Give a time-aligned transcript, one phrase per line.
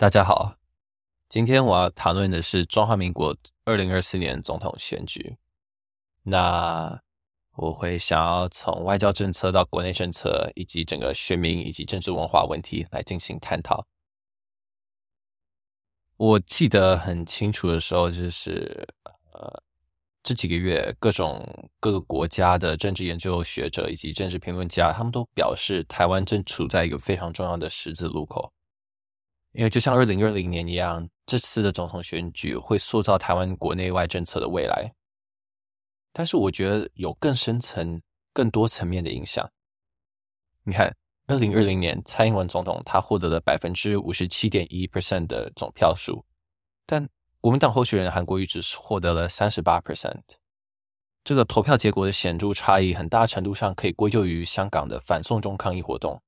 [0.00, 0.56] 大家好，
[1.28, 3.36] 今天我要谈论的是中华民国
[3.66, 5.36] 二零二四年总统选举。
[6.22, 6.98] 那
[7.56, 13.86] 我会想要从外交政策到国内政策，以及整个选民以及政治文化问题来进行探讨。
[16.16, 18.88] 我记得很清楚的时候，就是
[19.34, 19.62] 呃
[20.22, 21.46] 这几个月，各种
[21.78, 28.50] 各个国家的政治研究学者以及政治评论家，他们都表示台湾正处在一个非常重要的十字路口。
[29.52, 34.92] 因为就像二零二零年一样，这次的总统选举会塑造台湾国内外政策的未来。
[36.12, 38.00] 但是我觉得有更深层、
[38.32, 39.50] 更多层面的影响。
[40.62, 40.94] 你看，
[41.26, 46.24] 二零二零年蔡英文总统他获得了百分之五十七点一 percent 的总票数，
[46.86, 47.08] 但
[47.40, 50.20] 国民党候选人韩国瑜只是获得了三十八 percent。
[51.24, 56.22] 这个投票结果的显著差异，很大程度上可以归咎于香港的反送中抗议活动，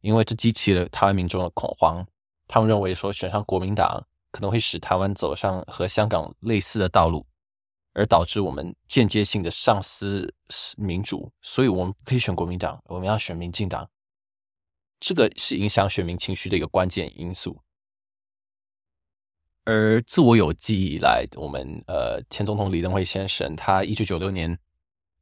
[0.00, 2.06] 因为这激起了台湾民众的恐慌。
[2.48, 7.26] 他们认为说选上国民党可能会使台湾走上和香港类似的道路，
[7.94, 10.32] 而导致我们间接性的丧失
[10.76, 13.88] 民主，所以我们可以选国民党，我们要选民进党。
[15.00, 17.60] 这个是影响选民情绪的一个关键因素。
[19.64, 24.58] 而自我有记忆以来，我们呃前总统李登辉先生，他一九九六年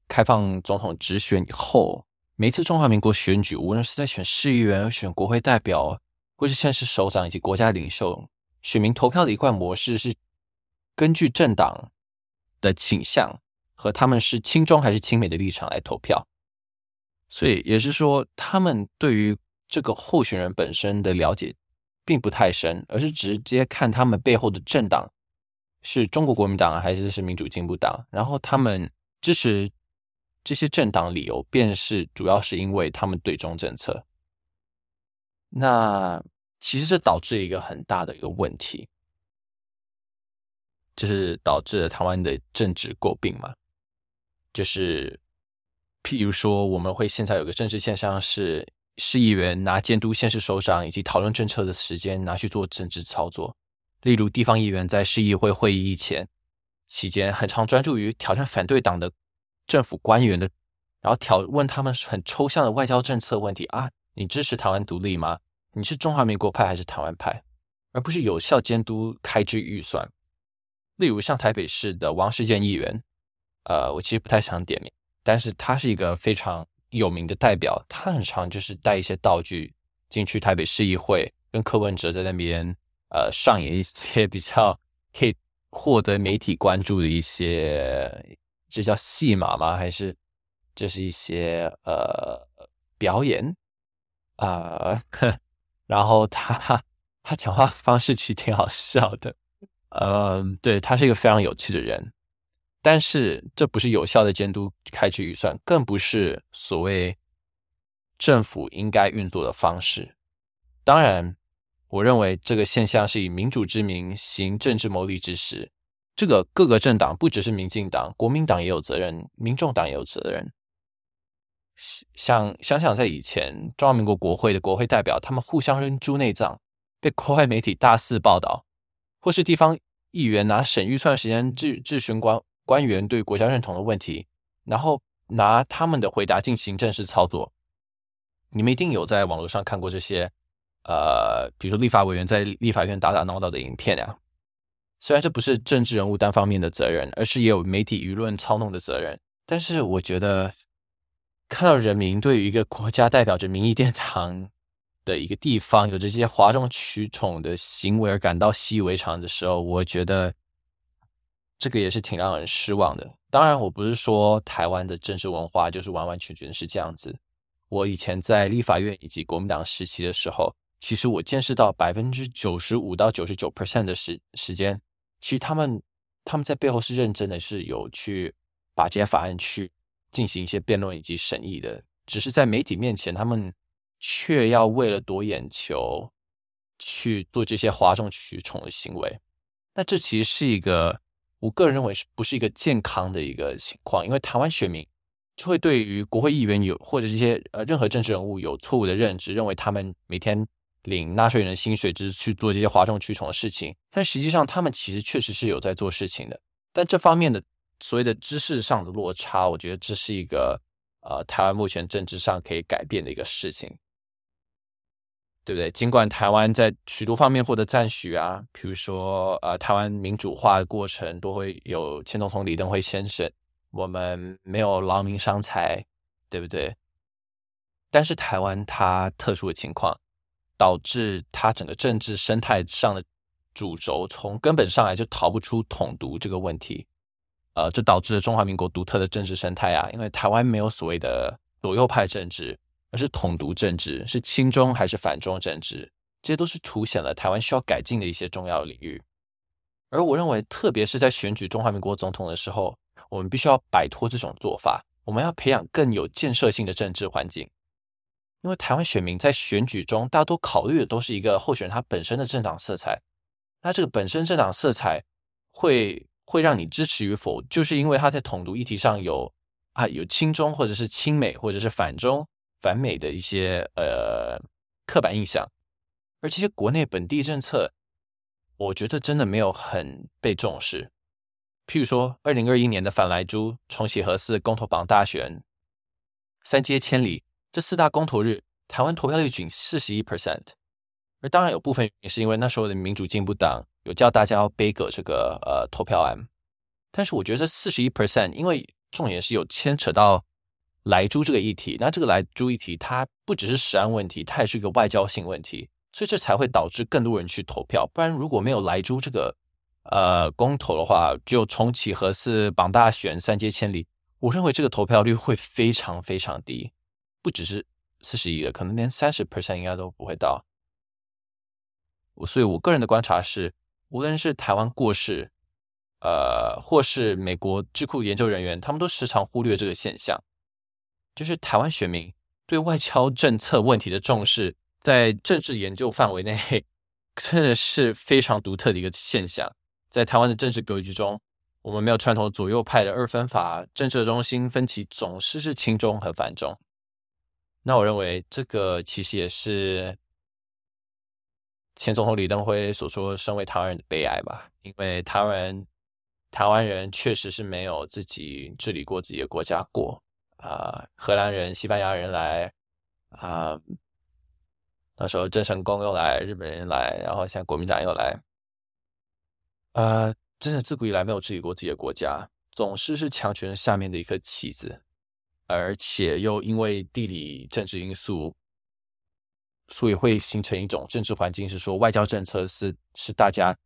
[0.07, 6.01] 开放总统直选以后，每次中华民国选举，无论是在选市议员、选国会代表。
[6.45, 8.29] 或是县市首长以及国家领袖
[8.61, 10.15] 选民投票的一贯模式是
[10.95, 11.91] 根据政党
[12.61, 13.41] 的倾向
[13.73, 16.29] 和他们是亲中还是亲美的立场来投票，
[17.31, 19.35] 所以也是说，他们对于
[19.69, 21.57] 这个候选人本身的了解
[22.05, 25.11] 并不太深，而是直接看他们背后的政党
[25.81, 29.71] 是中国国民党还是是民主进步党，然后他们支持
[30.43, 34.05] 这些政党理由便是主要是因为他们对中政策。
[35.57, 36.23] 那
[36.65, 38.89] 其实这导致一个很大的一个问题，
[40.97, 43.53] 就是导致了台湾的政治诟病嘛。
[44.55, 45.21] 就是
[46.03, 48.67] 譬如说，我们会现在有个政治现象是，
[48.97, 53.55] 市议员拿监督县市首长以及讨论政策的时间拿去做政治操作。
[54.01, 56.27] 例如，地方议员在市议会会议以前
[56.87, 59.13] 期间，很常专注于挑战反对党的
[59.67, 60.49] 政府官员的，
[61.03, 63.91] 然后挑问他们很抽象的外交政策问题啊。
[64.15, 65.39] 你支持台湾独立吗？
[65.75, 67.43] 你是中华民国派还是台湾派？
[67.93, 70.09] 而不是有效监督开支预算。
[70.97, 73.03] 例如像台北市的王世坚议员，
[73.65, 74.93] 呃，我其实不太想点名，
[75.23, 77.85] 但是他是一个非常有名的代表。
[77.89, 79.75] 他很常就是带一些道具
[80.09, 82.65] 进去台北市议会，跟柯文哲在那边
[83.11, 84.79] 呃上演一些比较
[85.13, 85.35] 可以
[85.71, 89.77] 获得媒体关注的一些，这叫戏码吗？
[89.77, 90.15] 还是
[90.75, 92.41] 这是一些呃
[92.97, 93.57] 表演？
[94.37, 95.01] 啊，
[95.87, 96.83] 然后他
[97.23, 99.35] 他讲话方式其实挺好笑的，
[99.91, 102.13] 嗯，对他是一个非常有趣的人，
[102.83, 107.17] 但是这不是有效的监督开支预算，更不是所谓
[108.19, 110.15] 政府应该运作的方式。
[110.85, 111.37] 当然，
[111.89, 115.71] 我认为这个现象是以民主之名行政治牟利之实，
[116.15, 120.53] 这个各个政党不只是民进党，国民党也有责任，民众党也有责任。
[121.77, 126.61] 想想想，在以前中华民国国会的国会代表，他们互相扔猪内脏，
[127.01, 128.65] 被国外媒体大肆报道；
[129.21, 129.77] 或是地方
[130.13, 134.27] 议员拿省预算时间质质询官官员对国家认同的问题，
[134.65, 137.53] 然后拿他们的回答进行正式操作。
[138.51, 140.31] 你们一定有在网络上看过这些，
[140.85, 144.17] 呃，比如说立法委员在立法院打打闹闹的影片呀。
[145.01, 150.53] 虽然这不是政治人物单方面的责任，而是也有媒体舆论操弄的责任，但是我觉得。
[151.49, 154.49] 看到人民对于一个国家代表着民意殿堂
[155.05, 160.33] 的一个地方有这些哗众取宠的行为而感到习以为常的时候，我觉得
[161.59, 163.15] 这个也是挺让人失望的。
[163.31, 167.15] 当然，我不是说台湾的政治文化就是完完全全是这样子。
[167.69, 174.81] 我以前在立法院以及国民党时期的时候，其实我见识到百分之九十五到九十九 percent 的时时间，
[175.21, 175.83] 其实他们
[176.25, 178.35] 他们在背后是认真的，是有去
[178.75, 179.71] 把这些法案去。
[180.15, 183.53] 进行一些辩论以及审议的，只是在媒体面前，他们
[183.99, 186.11] 却要为了夺眼球
[186.79, 189.19] 去做这些哗众取宠的行为。
[189.75, 191.01] 那这其实是一个，
[191.41, 194.07] 我个人认为是不是一个健康的一个情况？
[194.07, 194.87] 因为台湾选民
[195.35, 200.47] 就会对于国会议员有或者这些呃任何政治人物有错误的认知，认为他们每天
[200.85, 203.75] 领纳税人薪水，只是去做这些哗众取宠的事情。
[203.91, 206.41] 但实际上，他们其实确实是有在做事情的。
[206.73, 207.43] 但这方面的。
[207.85, 210.59] 所谓的知识上的落差，我觉得这是一个
[211.03, 213.71] 呃台湾目前政治上可以改变的一个事情。
[215.47, 215.71] 对不对？
[215.73, 223.31] 尽管台湾在许多方面获得赞许啊，比如说呃，台湾民主化的过程都会有前总统李登辉先生，
[223.71, 225.85] 我们没有劳民伤财，
[226.31, 226.75] 对不对？
[227.91, 229.95] 但是台湾它特殊的情况，
[230.57, 233.05] 导致它整个政治生态上的
[233.53, 236.87] 主轴从根本上来就逃不出统独这个问题，
[237.55, 242.59] 呃，这导致了中华民国独特的政治生态啊，因为台湾没有所谓的左右派政治。
[242.91, 245.91] 而是统独政治，是亲中还是反中政治，
[246.23, 249.03] 这些都是凸显了台湾需要改进的一些重要领域。
[249.91, 252.79] 而我认为，特别是在选举中华民国总统的时候，
[253.11, 257.51] 我们必须要摆脱这种做法，我们要培养更有建设性的政治环境。
[258.43, 262.97] 因为台湾选民在选举中大多考虑的都是一个候选人他本身的政党色彩，
[263.61, 265.03] 那这个本身政党色彩
[265.51, 269.33] 会会让你支持与否，就是因为他在统独议题上有
[269.73, 272.29] 啊有亲中或者是亲美或者是反中。
[272.61, 274.41] 反美的一些呃
[274.87, 275.47] 刻板印象，
[276.23, 277.75] 而这些国内本地政策，
[278.57, 280.91] 我觉得真的没有很被重视。
[281.67, 285.45] 譬如说，二零二一年的反莱猪、重启核四、公投榜大选、
[286.43, 287.23] 三阶千里
[287.53, 290.55] 这四大公投日，台湾投票率仅四十一 percent。
[291.21, 296.29] 而当然有部分也是因为那时候的民主进步党有叫大家要背个这个呃投票案，
[296.91, 300.25] 但是我觉得这四十一 percent，因为重点是有牵扯到。
[300.87, 307.87] 莱猪这个议题，那这个莱猪议题，它不只是食安问题，它也是一个外交性问题，所以这才会导致更多人去投票。
[307.95, 309.35] 不然如果没有莱猪这个
[309.85, 313.87] 呃公投的话，就重启核四、绑大选、三阶千里，
[314.21, 316.71] 我认为这个投票率会非常非常低，
[317.23, 317.65] 不只是
[318.03, 320.45] 四十一的，可能连三十 percent 应该都不会到。
[322.17, 323.55] 我所以，我个人的观察是，
[323.95, 325.31] 无论是台湾过世，
[326.01, 330.21] 呃，或是美国智库研究人员，他们都时常忽略这个现象。
[331.15, 332.13] 就是台湾选民
[332.45, 336.65] 对外交政策问题的重视，在政治研究范围内，
[337.15, 339.49] 真的是非常独特的一个现象。
[339.91, 341.21] 在台湾的政治格局中，
[341.63, 346.59] 我们没有传统左右派的二分法，政治中心分歧总是是轻中和繁中。
[347.63, 349.97] 那我认为这个其实也是
[351.77, 355.67] 前总统李登辉所说“身为台湾人的悲哀”吧，因为台湾
[356.31, 360.03] 台湾人确实是没有自己治理过自己的国家过。
[360.37, 362.53] 啊，荷兰人、西班牙人来
[363.09, 363.59] 啊，
[364.95, 368.15] 那时候郑成功又来，日本人来，然后现在国民党又来，
[369.73, 374.83] 呃，真的自古以来没有治理过自己的国家，总是是强权下面的一颗棋子，
[375.47, 378.37] 而且又因为地理政治因素，
[379.69, 383.57] 所以会形成一种政治环境，是说外交政策是是大家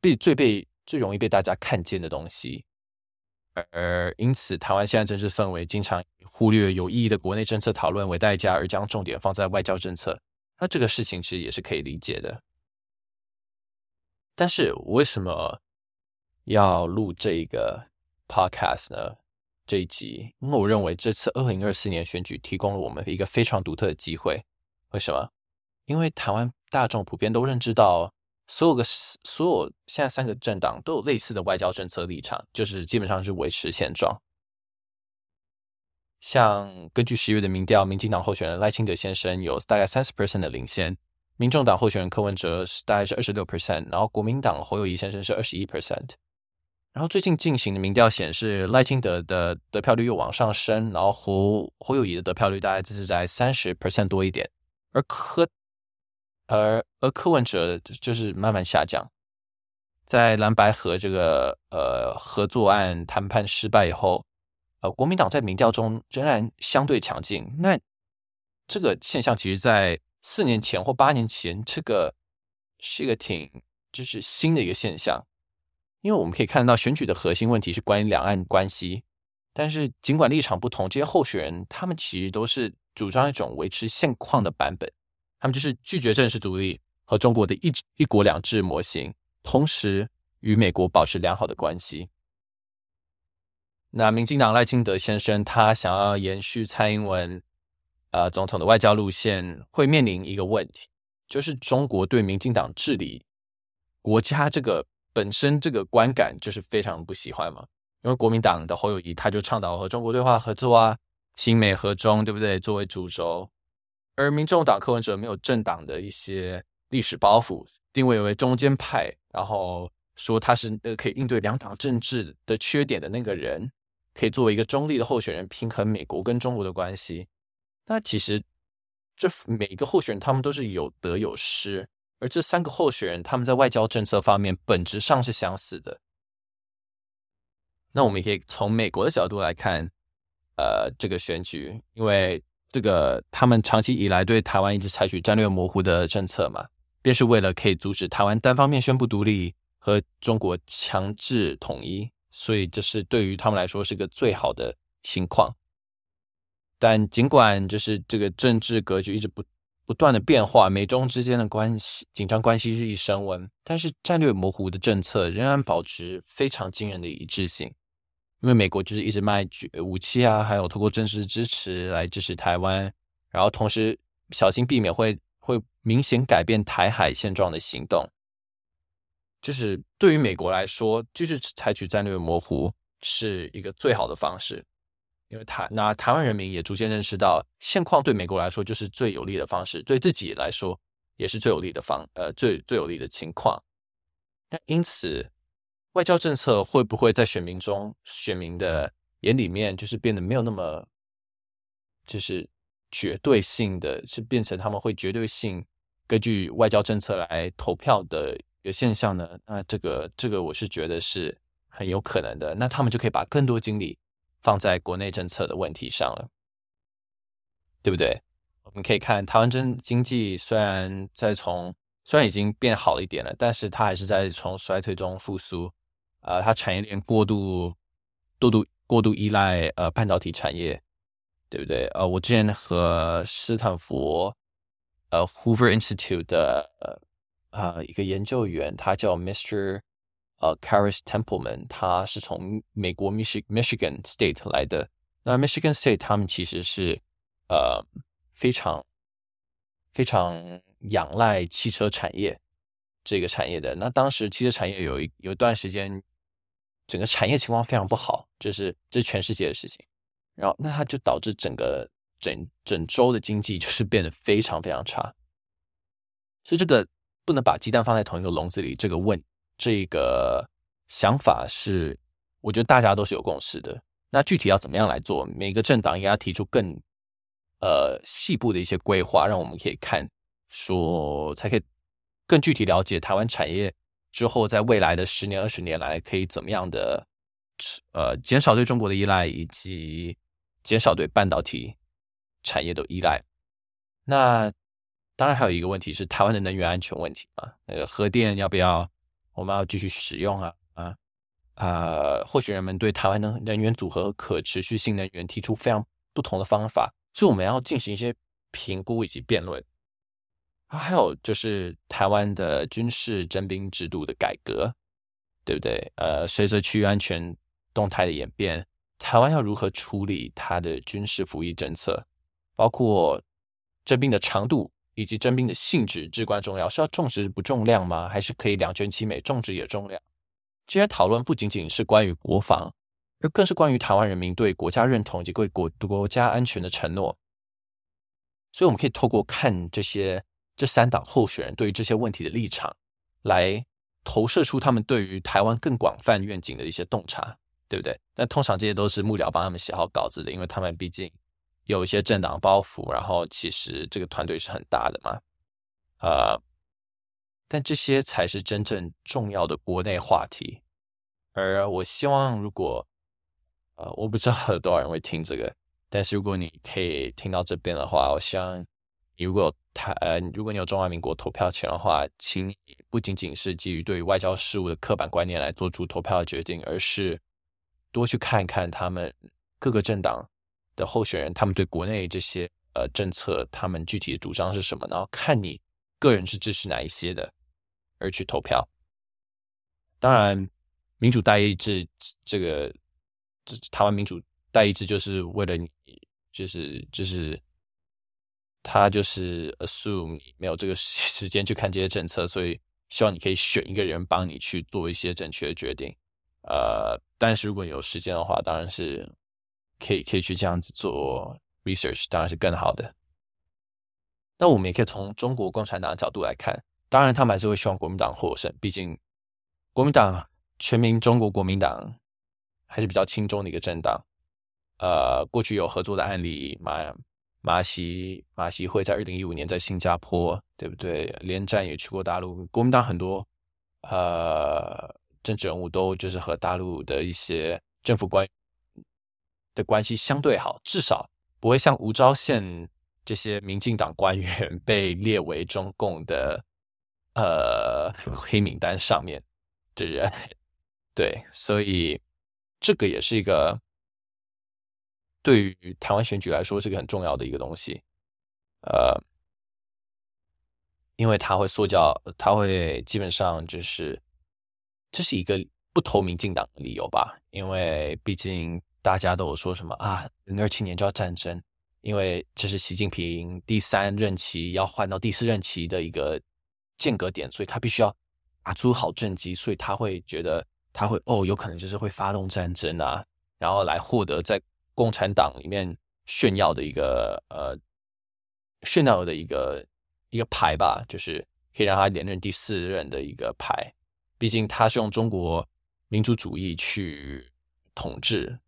[0.00, 2.64] 被最被最容易被大家看见的东西。
[3.70, 10.20] 而因此，台湾现在政治氛围经常忽略有意义的国内政策讨论为代价，而将重点放在外交政策。
[10.60, 12.42] 那这个事情其实也是可以理解的。
[14.34, 15.62] 但是，为什么
[16.44, 17.88] 要录这一个
[18.28, 19.16] podcast 呢？
[19.66, 24.44] 这一集，因为我认为这次二零二四年选举提供了我们一个非常独特的机会。
[24.96, 25.28] 为什么？
[25.84, 28.10] 因为台湾大众普遍都认知到。
[28.48, 34.16] 所有个所有现在三个政党都有类似的外交政策立场，就是基本上是维持现状。
[36.20, 40.96] 像根据十月的民调，民进党候选人赖清德先生有大概三十 percent 的领先，
[41.36, 46.10] 民众党候选人柯文哲是大概是二十六 percent，然后国民党侯友谊先生是二十一 percent。
[46.92, 54.48] 然后最近进行的民调显示，赖清德的得票率又往上升，然后侯侯友谊的得票率大概只是在三十 percent 多一点，
[54.96, 55.46] 而柯。
[56.48, 59.04] 而而柯文哲就是慢慢下降，
[60.04, 64.24] 在蓝白河这个呃合作案谈判失败以后，
[64.78, 67.44] 呃国民党在民调中仍然相对强劲。
[67.58, 67.76] 那
[68.68, 72.14] 这个现象其实，在四年前或八年前，这个
[72.78, 73.50] 是一个挺
[73.90, 75.20] 就是新的一个现象，
[76.02, 79.02] 因为我们可以看到选举的核心问题是关于两岸关系，
[79.52, 84.92] 但是尽管立场不同，这些候选人他们其实都是主张一种维持现况的版本。
[85.38, 90.08] 他们就是拒绝正式独立和中国的一一国两制模型，同时
[90.40, 92.08] 与美国保持良好的关系。
[93.90, 97.40] 那民进党赖清德先生他想要延续蔡英文
[98.10, 100.88] 呃总统的外交路线，会面临一个问题，
[101.28, 103.24] 就是中国对民进党治理
[104.02, 107.66] 国家这个本身这个观感就是非常不喜欢嘛。
[108.02, 110.96] 因为国民党的侯友谊他就倡导和中国对话合作啊，
[111.36, 112.58] 亲美和中，对不对？
[112.58, 113.48] 作为主轴。
[114.16, 123.70] 而民众党柯文哲没有政党的一些历史包袱，定位为中间派，然后说他是呃可以应对两党政治的缺点的那个人，
[124.14, 127.28] 可以作为一个中立的候选人，平衡美国跟中国的关系。
[127.84, 128.42] 那其实
[129.14, 131.86] 这每一个候选人他们都是有得有失，
[132.18, 136.00] 而这三个候选人他们在外交政策方面本质上是相似的。
[137.92, 139.90] 那我们也可以从美国的角度来看，
[140.56, 146.66] 呃，这个选举，因为这个他们长期以来对台湾一直采取战略模糊的政策嘛，
[147.02, 155.54] 便是为了可以阻止台湾单方面宣布独立和中国强制统一，所以这是对于他们来说是个最好的情况。
[156.78, 159.42] 但尽管就是这个政治格局一直不
[159.86, 167.72] 不断的变化，美中之间的关系紧张关系日益升温，但是战略模糊的政策仍然保持非常惊人的一致性。
[168.46, 169.44] 因为美国就是一直卖
[169.82, 172.88] 武器啊，还有通过政治支持来支持台湾，
[173.28, 173.98] 然后同时
[174.30, 178.08] 小心避免会会明显改变台海现状的行动，
[179.42, 182.72] 就是对于美国来说，就是采取战略模糊
[183.02, 184.64] 是一个最好的方式，
[185.26, 190.80] 因为台那台湾人民也逐渐认识到现况对美国来说就是最有利的方式，对自己来说
[191.16, 193.60] 也是最有利的方呃最最有利的情况，
[194.50, 195.28] 那因此。
[195.96, 200.86] 外交政策会不会在选民中、选民的眼里面，就是变得没有那么，
[202.04, 202.46] 就是
[202.90, 205.64] 绝对性的，是变成他们会绝对性
[206.06, 209.38] 根据外交政策来投票的一个现象呢？
[209.46, 211.34] 那这个、这个，我是觉得是
[211.66, 212.54] 很有可能的。
[212.54, 213.98] 那他们就可以把更多精力
[214.42, 216.28] 放在国内政策的问题上了，
[217.82, 218.20] 对不对？
[218.64, 221.74] 我们可以看台湾经经济虽然在从
[222.04, 225.72] 虽然已经变好了一点了，但是它还是在从衰退中复苏。
[226.26, 227.72] 呃，它产业链过度、
[228.40, 230.82] 过度、过度依赖呃半导体产业，
[231.48, 231.86] 对不对？
[231.94, 234.34] 呃，我之前和斯坦福
[235.10, 237.00] 呃 Hoover Institute 的呃
[237.56, 239.80] 啊一个研究员，他叫 Mr.
[240.40, 244.90] 呃 Caris Templeman，他是从美国 Michigan Michigan State 来的。
[245.22, 247.00] 那 Michigan State 他们其实是
[247.48, 247.80] 呃
[248.32, 248.84] 非常
[249.92, 252.36] 非常仰赖汽车产业
[253.04, 253.76] 这个产业的。
[253.76, 256.02] 那当时汽车产业有一有一段时间。
[256.86, 259.84] 整个产业情况非常不好，就是这全世界的事情。
[260.34, 261.88] 然后，那它就导致整个
[262.18, 265.02] 整整周的经济就是变得非常非常差。
[266.44, 266.86] 所以，这个
[267.24, 268.76] 不能把鸡蛋放在同一个笼子里。
[268.76, 269.20] 这个问
[269.58, 270.48] 这个
[270.88, 271.98] 想法是，
[272.40, 273.82] 我觉得大家都是有共识的。
[274.10, 275.26] 那具体要怎么样来做？
[275.26, 276.78] 每个政党应该要提出更
[277.60, 280.08] 呃细部的一些规划，让我们可以看
[280.48, 281.62] 说，才可以
[282.26, 283.74] 更具体了解台湾产业。
[284.16, 287.06] 之后，在未来的十年、二十年来，可以怎么样的
[287.92, 290.16] 呃减少对中国的依赖，以及
[290.62, 291.76] 减少对半导体
[292.42, 293.22] 产业的依赖？
[294.04, 294.50] 那
[295.16, 297.52] 当然还有一个问题是台湾的能源安全问题嘛？
[297.66, 298.90] 那个核电要不要
[299.34, 300.54] 我们要继续使用啊？
[300.72, 300.96] 啊
[301.56, 302.24] 啊！
[302.26, 308.14] 或许人们对台湾的能源组合、可持续性能源提出非常不同的方法，所以我们要进行一些
[308.50, 309.62] 评估以及辩论。
[310.68, 314.74] 啊，还有就是台湾的军事征兵制度的改革，
[315.44, 315.92] 对不对？
[315.94, 317.36] 呃，随着区域安全
[317.72, 318.66] 动态的演变，
[318.98, 322.04] 台湾要如何处理它的军事服役政策？
[322.56, 323.22] 包括
[323.84, 328.08] 征兵的长度以及征兵的性质至关重要，是要重质不重量吗？
[328.08, 330.02] 还是可以两全其美，重质也重量？
[330.66, 332.74] 这些讨论不仅仅是关于国防，
[333.20, 337.16] 而更是关于台湾人民对国家认同以及对国国家安全的承诺。
[338.52, 340.24] 所以，我们可以透过看这些。
[340.56, 342.74] 这三党候选人对于这些问题的立场，
[343.22, 343.62] 来
[344.02, 347.36] 投射出他们对于台湾更广泛愿景的一些洞察，
[347.68, 348.00] 对不对？
[348.14, 351.12] 但通常这些都是幕僚帮他们写好稿子的，因为他们毕竟
[351.64, 355.20] 有一些政党包袱，然后其实这个团队是很大的嘛。
[356.00, 356.40] 呃，
[357.48, 360.62] 但这些才是真正重要的国内话题。
[361.32, 362.86] 而我希望，如果
[363.74, 365.54] 呃，我不知道有多少人会听这个，
[365.90, 368.64] 但是如果你可以听到这边的话，我希望。
[369.18, 372.54] 你如果台呃，如果你有中华民国投票权的话，请
[372.90, 377.18] 不仅仅是基于对外交事务的刻板观念来做出投票的决定，而是
[377.92, 379.12] 多去看看他们
[379.58, 380.22] 各个政党
[380.74, 385.58] 的候选人，他们对国内这些呃政策，他们具体的主张是什么，然后看你
[385.98, 387.32] 个人是支持哪一些的，
[387.98, 388.66] 而去投票。
[389.98, 390.48] 当然，
[390.98, 391.88] 民主代议制
[392.24, 392.70] 这个，
[393.46, 394.20] 这台湾民主
[394.52, 395.70] 代议制就是为了你，
[396.32, 397.40] 就是就是。
[398.68, 405.94] 他就是 assume 你没有这个 时间去看这些政策，所以希望你可以选一个人帮你去做一些正确的决定。
[406.42, 409.08] 呃，但是如果有时间的话，当然是
[409.78, 412.92] 可以可以去这样子做 research，当然是更好的。
[414.36, 418.98] 那我们也可以从中国共产党的角度来看，当然他们还是会希望国民党获胜，毕竟
[419.72, 421.94] 国民党全民中国国民党
[422.66, 424.04] 还是比较轻中的一个政党。
[424.78, 426.92] 呃，过去有合作的案例，蛮。
[427.46, 431.06] 马习马习会在二零一五年在新加坡，对不对？
[431.20, 433.24] 连战也去过大陆，国民党很多
[433.82, 438.26] 呃政治人物都就是和大陆的一些政府官
[439.54, 442.68] 的关系相对好，至少不会像吴钊宪
[443.04, 446.44] 这些民进党官员 被列为中共的
[447.14, 449.22] 呃黑名单上面
[449.76, 450.12] 的人。
[450.96, 452.00] 对，所以
[452.58, 453.56] 这个也是一个。
[455.26, 457.82] 对于台湾选举来说，是个很重要的一个东西，
[458.60, 458.96] 呃，
[460.94, 464.00] 因为它会塑造，它会基本上就是，
[464.92, 465.36] 这是一个
[465.72, 467.18] 不投民进党的理由吧？
[467.30, 471.42] 因为毕竟大家都有说什么啊，零二七年就要战争，
[471.80, 476.22] 因为这是习近平第三任期要换到第四任期的一个
[476.78, 477.92] 间隔点，所以他必须要
[478.44, 483.04] 打出好政绩，所以他会觉得他会哦，有可能就是会发动战争啊，
[483.38, 484.40] 然后来获得在。
[484.76, 487.58] 共产党里面炫耀的一个呃
[488.62, 489.66] 炫耀的一个
[490.10, 493.74] 一个牌吧，就是可以让他连任第四任的一个牌。
[494.18, 495.48] 毕竟他是用中国
[495.88, 497.32] 民族主义去
[497.74, 498.38] 统治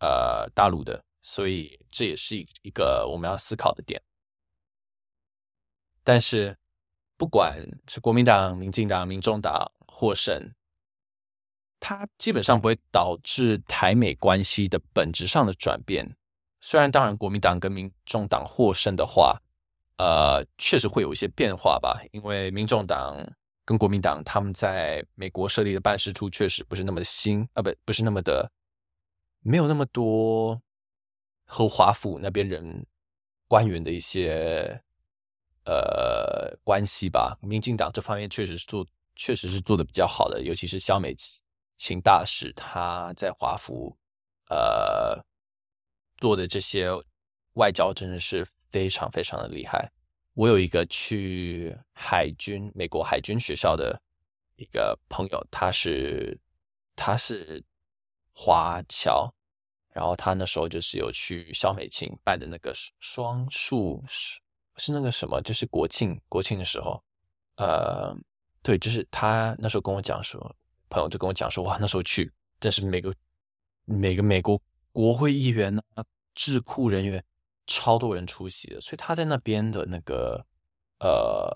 [0.00, 4.02] 呃大陆的，所以这也是一一个我们要思考的点。
[6.02, 6.56] 但是
[7.18, 10.52] 不管是国民党、民进党、民众党获胜。
[11.80, 16.06] 它基本上不会导致台美关系的本质上的转变。
[16.60, 19.40] 虽然当然，国民党跟民众党获胜的话，
[19.96, 21.98] 呃，确实会有一些变化吧。
[22.12, 23.16] 因为民众党
[23.64, 28.50] 跟国民党他们在美国设立的办事处确实不是那么的新啊，不不是那么的，
[29.40, 30.60] 没有那么多
[31.44, 32.86] 和华府那边人
[33.48, 34.78] 官员的一些
[35.64, 37.38] 呃关系吧。
[37.40, 41.40] 民进党这方面确实是做，确实是做的比较好的，尤其是肖美琪。
[41.80, 43.96] 秦大使他在华府，
[44.50, 45.24] 呃，
[46.18, 46.90] 做的这些
[47.54, 49.90] 外交真的是非常非常的厉害。
[50.34, 53.98] 我有一个去海军美国海军学校的
[54.56, 56.38] 一个朋友，他是
[56.94, 57.64] 他是
[58.34, 59.32] 华侨，
[59.88, 64.38] 然后他那时候就是有去肖美琴办的那个双数是
[64.76, 67.02] 是那个什么，就是国庆国庆的时候，
[67.56, 68.14] 呃，
[68.62, 70.54] 对，就是他那时候跟我讲说。
[70.90, 73.14] 朋友就跟我讲说，哇，那时候去，但是每个
[73.84, 74.60] 每个美国
[74.92, 77.24] 国会议员啊、智库人员，
[77.66, 80.44] 超多人出席的，所以他在那边的那个
[80.98, 81.48] 呃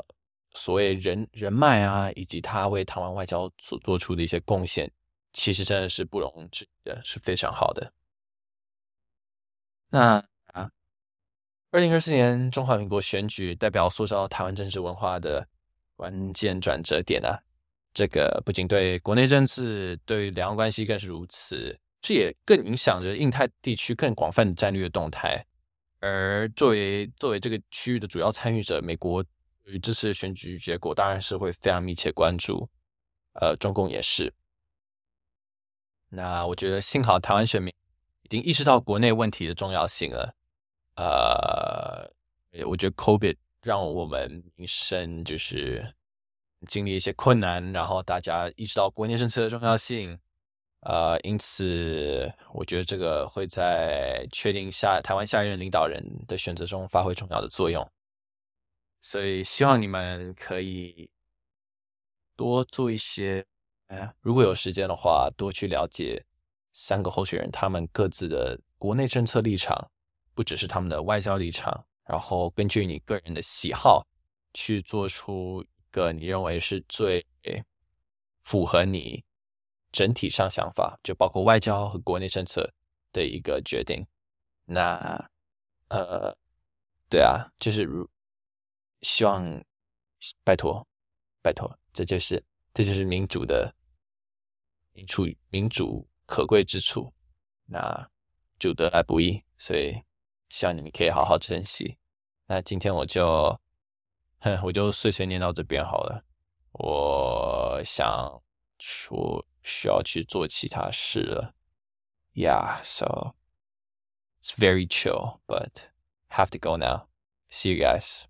[0.55, 4.91] 所谓人人脉啊，以及他为台湾外交所做出的一些贡献，
[5.33, 7.93] 其实真的是不容置疑的，是非常好的。
[9.89, 10.71] 那啊，
[11.71, 15.49] 二零二四年中华民国选举代表塑造台湾政治文化的
[15.97, 17.43] 关键转折点啊。
[17.95, 25.47] 这个不仅对国内政治，对两岸关系更是如此，这也更影响着印太地区更广泛的战略动态。
[26.01, 29.25] 而作为作为这个区域的主要参与者，美国
[29.67, 32.69] 与这次选举结果当然是会非常密切关注。
[33.35, 34.35] 呃，中共也是。
[36.11, 37.73] 那我觉得幸好台湾选民
[38.23, 40.35] 已经意识到国内问题的重要性了。
[40.97, 42.11] 呃，
[42.67, 45.95] 我觉得 COVID 让我们民生就是。
[46.67, 50.19] 经历一些困难，然后大家意识到国内政策的重要性，
[50.81, 57.87] 呃，因此我觉得这个会在确定下台湾下一任领导人的选择中发挥重要的作用。
[59.01, 61.11] 所以希望你们可以
[62.37, 63.45] 多做一些，
[63.89, 66.25] 哎，如果有时间的话，多去了解
[66.73, 69.91] 三个候选人他们各自的国内政策立场，
[70.35, 74.07] 不只是他们的外交立场，然后根据你个人的喜好
[74.53, 75.65] 去做出。
[75.95, 77.25] 个你认为是最
[78.43, 79.25] 符合你
[79.93, 82.69] 整体上想法，就包括外交和国内政策
[83.13, 84.05] 的一个决定。
[84.65, 85.31] 那
[85.89, 86.37] 呃，
[87.09, 88.11] 对啊，就是如
[89.03, 89.65] 希望
[90.43, 90.85] 拜托
[91.41, 93.73] 拜托，这就是这就是民主的
[94.93, 97.15] 民主民主可贵之处。
[97.67, 98.11] 那
[98.59, 100.03] 就得来不易，所以
[100.49, 101.97] 希望你们可以好好珍惜。
[102.47, 103.63] 那今天我就。
[104.64, 106.24] 我就碎碎念到这边好了。
[106.72, 108.42] 我想
[108.78, 111.54] 说需要去做其他事了。
[112.34, 113.36] Yeah, so
[114.42, 115.90] it's very chill, but
[116.30, 117.08] have to go now.
[117.50, 118.26] See you guys.